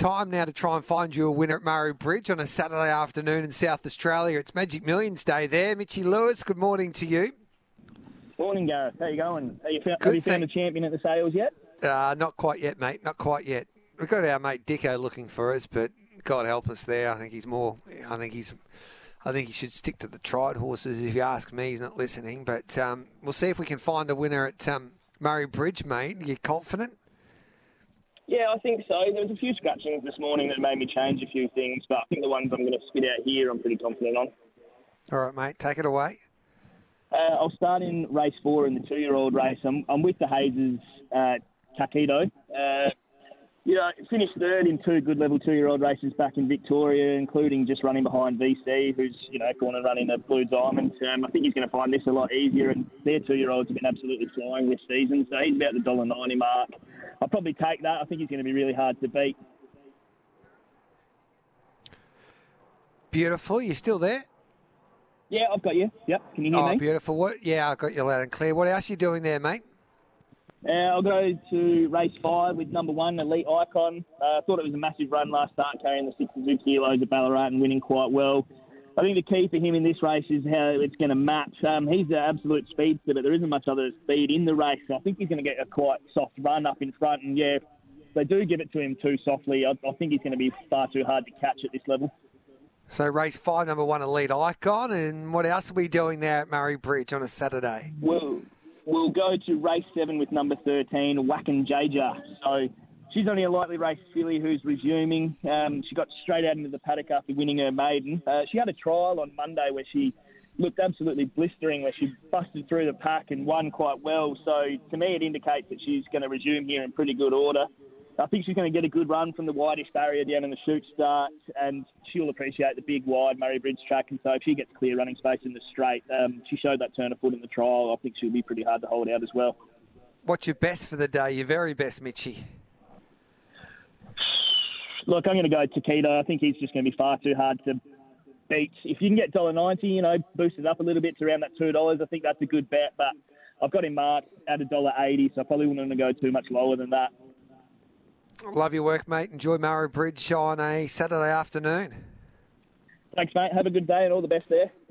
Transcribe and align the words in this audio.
Time 0.00 0.30
now 0.30 0.46
to 0.46 0.52
try 0.52 0.76
and 0.76 0.82
find 0.82 1.14
you 1.14 1.28
a 1.28 1.30
winner 1.30 1.56
at 1.56 1.62
Murray 1.62 1.92
Bridge 1.92 2.30
on 2.30 2.40
a 2.40 2.46
Saturday 2.46 2.90
afternoon 2.90 3.44
in 3.44 3.50
South 3.50 3.84
Australia. 3.84 4.38
It's 4.38 4.54
Magic 4.54 4.82
Millions 4.82 5.22
Day 5.24 5.46
there. 5.46 5.76
Mitchy 5.76 6.02
Lewis, 6.02 6.42
good 6.42 6.56
morning 6.56 6.90
to 6.94 7.04
you. 7.04 7.34
Morning, 8.38 8.66
Gareth. 8.66 8.94
How 8.98 9.08
you 9.08 9.18
going? 9.18 9.60
Have 9.62 9.70
you 9.70 9.80
found, 9.82 10.02
have 10.02 10.14
you 10.14 10.20
found 10.22 10.42
a 10.42 10.46
champion 10.46 10.84
at 10.84 10.92
the 10.92 11.00
sales 11.02 11.34
yet? 11.34 11.52
Uh, 11.82 12.14
not 12.16 12.38
quite 12.38 12.60
yet, 12.60 12.80
mate. 12.80 13.04
Not 13.04 13.18
quite 13.18 13.44
yet. 13.44 13.66
We've 13.98 14.08
got 14.08 14.24
our 14.24 14.38
mate 14.38 14.64
Dicko 14.64 14.98
looking 14.98 15.28
for 15.28 15.52
us, 15.52 15.66
but 15.66 15.90
God 16.24 16.46
help 16.46 16.70
us 16.70 16.84
there. 16.84 17.12
I 17.12 17.18
think 17.18 17.34
he's 17.34 17.46
more. 17.46 17.76
I 18.08 18.16
think 18.16 18.32
he's. 18.32 18.54
I 19.26 19.32
think 19.32 19.48
he 19.48 19.52
should 19.52 19.74
stick 19.74 19.98
to 19.98 20.08
the 20.08 20.18
tried 20.18 20.56
horses. 20.56 21.04
If 21.04 21.14
you 21.14 21.20
ask 21.20 21.52
me, 21.52 21.72
he's 21.72 21.80
not 21.82 21.98
listening. 21.98 22.44
But 22.44 22.78
um, 22.78 23.08
we'll 23.22 23.34
see 23.34 23.50
if 23.50 23.58
we 23.58 23.66
can 23.66 23.76
find 23.76 24.08
a 24.08 24.14
winner 24.14 24.46
at 24.46 24.66
um, 24.66 24.92
Murray 25.18 25.44
Bridge, 25.44 25.84
mate. 25.84 26.26
You 26.26 26.38
confident? 26.38 26.96
Yeah, 28.30 28.54
I 28.54 28.58
think 28.58 28.82
so. 28.86 28.94
There 29.12 29.22
was 29.26 29.32
a 29.32 29.40
few 29.40 29.52
scratchings 29.54 30.04
this 30.04 30.14
morning 30.20 30.50
that 30.50 30.60
made 30.60 30.78
me 30.78 30.86
change 30.86 31.20
a 31.20 31.26
few 31.32 31.48
things, 31.52 31.82
but 31.88 31.98
I 31.98 32.02
think 32.08 32.22
the 32.22 32.28
ones 32.28 32.48
I'm 32.52 32.60
going 32.60 32.70
to 32.70 32.78
spit 32.86 33.02
out 33.02 33.24
here, 33.24 33.50
I'm 33.50 33.58
pretty 33.58 33.76
confident 33.76 34.16
on. 34.16 34.28
All 35.10 35.18
right, 35.18 35.34
mate. 35.34 35.58
Take 35.58 35.78
it 35.78 35.84
away. 35.84 36.18
Uh, 37.10 37.34
I'll 37.40 37.50
start 37.56 37.82
in 37.82 38.06
race 38.08 38.32
four 38.40 38.68
in 38.68 38.74
the 38.74 38.86
two-year-old 38.88 39.34
race. 39.34 39.58
I'm, 39.64 39.84
I'm 39.88 40.00
with 40.02 40.16
the 40.20 40.26
Hazes, 40.26 40.78
uh, 41.12 41.38
Taquito. 41.76 42.30
Uh, 42.54 42.90
know, 43.80 43.90
finished 44.08 44.32
third 44.38 44.66
in 44.66 44.78
two 44.84 45.00
good 45.00 45.18
level 45.18 45.38
two-year-old 45.38 45.80
races 45.80 46.12
back 46.18 46.36
in 46.36 46.48
Victoria, 46.48 47.18
including 47.18 47.66
just 47.66 47.82
running 47.82 48.02
behind 48.04 48.38
VC, 48.38 48.94
who's 48.94 49.16
you 49.30 49.38
know 49.38 49.50
corner 49.58 49.82
running 49.82 50.06
the 50.06 50.18
Blue 50.18 50.44
Diamond. 50.44 50.92
Um, 51.12 51.24
I 51.24 51.28
think 51.30 51.44
he's 51.44 51.54
going 51.54 51.66
to 51.66 51.72
find 51.72 51.92
this 51.92 52.02
a 52.06 52.10
lot 52.12 52.32
easier, 52.32 52.70
and 52.70 52.88
their 53.04 53.20
two-year-olds 53.20 53.68
have 53.68 53.74
been 53.76 53.86
absolutely 53.86 54.28
flying 54.34 54.70
this 54.70 54.80
season. 54.88 55.26
So 55.30 55.36
he's 55.44 55.56
about 55.56 55.74
the 55.74 55.80
dollar 55.80 56.04
ninety 56.04 56.36
mark. 56.36 56.70
I'll 57.20 57.28
probably 57.28 57.54
take 57.54 57.82
that. 57.82 57.98
I 58.00 58.04
think 58.04 58.20
he's 58.20 58.28
going 58.30 58.38
to 58.38 58.44
be 58.44 58.52
really 58.52 58.72
hard 58.74 59.00
to 59.00 59.08
beat. 59.08 59.36
Beautiful. 63.10 63.60
You 63.60 63.74
still 63.74 63.98
there? 63.98 64.24
Yeah, 65.28 65.42
I've 65.52 65.62
got 65.62 65.74
you. 65.74 65.90
Yep. 66.06 66.34
Can 66.34 66.44
you 66.44 66.50
hear 66.52 66.60
Oh, 66.60 66.68
me? 66.68 66.74
Oh, 66.74 66.78
beautiful. 66.78 67.16
What? 67.16 67.44
Yeah, 67.44 67.70
I've 67.70 67.78
got 67.78 67.94
you 67.94 68.02
loud 68.04 68.22
and 68.22 68.30
clear. 68.32 68.54
What 68.54 68.68
else 68.68 68.88
are 68.88 68.92
you 68.92 68.96
doing 68.96 69.22
there, 69.22 69.38
mate? 69.40 69.62
Uh, 70.68 70.72
I'll 70.72 71.02
go 71.02 71.32
to 71.50 71.88
race 71.88 72.12
five 72.22 72.56
with 72.56 72.68
number 72.68 72.92
one, 72.92 73.18
Elite 73.18 73.46
Icon. 73.46 74.04
Uh, 74.20 74.38
I 74.38 74.40
thought 74.46 74.58
it 74.58 74.64
was 74.64 74.74
a 74.74 74.78
massive 74.78 75.10
run 75.10 75.30
last 75.30 75.54
start, 75.54 75.76
carrying 75.80 76.06
the 76.06 76.12
62 76.18 76.58
kilos 76.64 77.00
at 77.00 77.08
Ballarat 77.08 77.46
and 77.46 77.60
winning 77.60 77.80
quite 77.80 78.10
well. 78.10 78.46
I 78.98 79.02
think 79.02 79.16
the 79.16 79.22
key 79.22 79.48
for 79.48 79.56
him 79.56 79.74
in 79.74 79.82
this 79.82 80.02
race 80.02 80.26
is 80.28 80.44
how 80.44 80.76
it's 80.78 80.96
going 80.96 81.08
to 81.08 81.14
match. 81.14 81.54
Um, 81.66 81.88
he's 81.88 82.08
an 82.08 82.16
absolute 82.16 82.66
speedster, 82.68 83.14
but 83.14 83.22
there 83.22 83.32
isn't 83.32 83.48
much 83.48 83.66
other 83.68 83.90
speed 84.02 84.30
in 84.30 84.44
the 84.44 84.54
race. 84.54 84.80
So 84.88 84.96
I 84.96 84.98
think 84.98 85.18
he's 85.18 85.28
going 85.28 85.42
to 85.42 85.48
get 85.48 85.58
a 85.60 85.64
quite 85.64 86.00
soft 86.12 86.34
run 86.38 86.66
up 86.66 86.82
in 86.82 86.92
front. 86.98 87.22
And 87.22 87.38
yeah, 87.38 87.56
if 87.56 87.62
they 88.14 88.24
do 88.24 88.44
give 88.44 88.60
it 88.60 88.70
to 88.72 88.80
him 88.80 88.96
too 89.00 89.16
softly, 89.24 89.64
I, 89.64 89.70
I 89.88 89.92
think 89.94 90.12
he's 90.12 90.20
going 90.20 90.32
to 90.32 90.38
be 90.38 90.52
far 90.68 90.88
too 90.92 91.04
hard 91.04 91.24
to 91.24 91.32
catch 91.40 91.60
at 91.64 91.72
this 91.72 91.82
level. 91.86 92.12
So 92.88 93.06
race 93.06 93.36
five, 93.36 93.68
number 93.68 93.84
one, 93.84 94.02
elite 94.02 94.32
icon, 94.32 94.90
and 94.90 95.32
what 95.32 95.46
else 95.46 95.70
are 95.70 95.74
we 95.74 95.86
doing 95.86 96.18
there 96.18 96.42
at 96.42 96.50
Murray 96.50 96.74
Bridge 96.74 97.12
on 97.12 97.22
a 97.22 97.28
Saturday? 97.28 97.92
We'll, 98.00 98.42
we'll 98.86 99.10
go 99.10 99.36
to 99.46 99.54
race 99.56 99.84
seven 99.96 100.18
with 100.18 100.32
number 100.32 100.56
13, 100.64 101.26
Whackin' 101.26 101.66
Jaja. 101.66 102.20
So 102.42 102.68
she's 103.12 103.26
only 103.28 103.44
a 103.44 103.50
lightly 103.50 103.76
raced 103.76 104.02
filly 104.14 104.40
who's 104.40 104.60
resuming. 104.64 105.36
Um, 105.50 105.82
she 105.88 105.94
got 105.94 106.08
straight 106.22 106.44
out 106.44 106.56
into 106.56 106.68
the 106.68 106.78
paddock 106.78 107.10
after 107.10 107.34
winning 107.34 107.58
her 107.58 107.72
maiden. 107.72 108.22
Uh, 108.26 108.42
she 108.50 108.58
had 108.58 108.68
a 108.68 108.72
trial 108.72 109.20
on 109.20 109.32
Monday 109.36 109.68
where 109.72 109.84
she 109.92 110.14
looked 110.58 110.78
absolutely 110.78 111.24
blistering, 111.24 111.82
where 111.82 111.94
she 111.98 112.12
busted 112.30 112.68
through 112.68 112.86
the 112.86 112.92
pack 112.92 113.30
and 113.30 113.46
won 113.46 113.70
quite 113.70 114.00
well. 114.02 114.36
So 114.44 114.62
to 114.90 114.96
me, 114.96 115.16
it 115.16 115.22
indicates 115.22 115.68
that 115.70 115.78
she's 115.84 116.04
going 116.12 116.22
to 116.22 116.28
resume 116.28 116.66
here 116.66 116.82
in 116.82 116.92
pretty 116.92 117.14
good 117.14 117.32
order. 117.32 117.66
I 118.18 118.26
think 118.26 118.44
she's 118.44 118.54
going 118.54 118.70
to 118.70 118.76
get 118.76 118.84
a 118.84 118.88
good 118.88 119.08
run 119.08 119.32
from 119.32 119.46
the 119.46 119.52
widest 119.52 119.92
barrier 119.92 120.24
down 120.24 120.44
in 120.44 120.50
the 120.50 120.56
chute 120.64 120.84
start, 120.94 121.32
and 121.60 121.86
she'll 122.12 122.28
appreciate 122.28 122.76
the 122.76 122.82
big 122.82 123.06
wide 123.06 123.38
Murray 123.38 123.58
Bridge 123.58 123.78
track. 123.88 124.06
And 124.10 124.18
so, 124.22 124.32
if 124.32 124.42
she 124.42 124.54
gets 124.54 124.70
clear 124.78 124.96
running 124.96 125.16
space 125.16 125.40
in 125.44 125.54
the 125.54 125.60
straight, 125.70 126.04
um, 126.12 126.42
she 126.50 126.56
showed 126.56 126.80
that 126.80 126.94
turn 126.94 127.12
of 127.12 127.20
foot 127.20 127.32
in 127.32 127.40
the 127.40 127.46
trial. 127.46 127.96
I 127.96 128.02
think 128.02 128.16
she'll 128.20 128.32
be 128.32 128.42
pretty 128.42 128.62
hard 128.62 128.82
to 128.82 128.88
hold 128.88 129.08
out 129.08 129.22
as 129.22 129.30
well. 129.34 129.56
What's 130.24 130.46
your 130.46 130.54
best 130.54 130.86
for 130.88 130.96
the 130.96 131.08
day? 131.08 131.32
Your 131.32 131.46
very 131.46 131.72
best, 131.72 132.02
Mitchy. 132.02 132.44
Look, 135.06 135.26
I'm 135.26 135.34
going 135.34 135.44
to 135.44 135.48
go 135.48 135.64
Taquito. 135.66 136.20
I 136.20 136.22
think 136.22 136.42
he's 136.42 136.56
just 136.56 136.74
going 136.74 136.84
to 136.84 136.90
be 136.90 136.96
far 136.96 137.18
too 137.18 137.34
hard 137.34 137.58
to 137.64 137.80
beat. 138.50 138.70
If 138.84 139.00
you 139.00 139.08
can 139.08 139.16
get 139.16 139.32
$1.90, 139.32 139.78
you 139.82 140.02
know, 140.02 140.18
boost 140.36 140.56
it 140.58 140.66
up 140.66 140.80
a 140.80 140.82
little 140.82 141.00
bit 141.00 141.16
to 141.18 141.24
around 141.24 141.40
that 141.40 141.52
$2, 141.58 142.02
I 142.02 142.04
think 142.06 142.22
that's 142.22 142.40
a 142.42 142.46
good 142.46 142.68
bet. 142.68 142.92
But 142.98 143.12
I've 143.62 143.70
got 143.70 143.84
him 143.84 143.94
marked 143.94 144.28
at 144.48 144.60
$1.80, 144.60 145.34
so 145.34 145.40
I 145.40 145.44
probably 145.44 145.66
wouldn't 145.66 145.88
want 145.88 145.90
to 145.90 145.96
go 145.96 146.12
too 146.12 146.30
much 146.30 146.46
lower 146.50 146.76
than 146.76 146.90
that. 146.90 147.10
Love 148.44 148.74
your 148.74 148.82
work, 148.82 149.06
mate. 149.06 149.30
Enjoy 149.30 149.58
Murray 149.58 149.88
Bridge 149.88 150.32
on 150.32 150.60
a 150.60 150.86
Saturday 150.86 151.30
afternoon. 151.30 152.04
Thanks, 153.14 153.34
mate. 153.34 153.52
Have 153.52 153.66
a 153.66 153.70
good 153.70 153.86
day 153.86 154.04
and 154.04 154.12
all 154.12 154.22
the 154.22 154.28
best 154.28 154.48
there. 154.48 154.72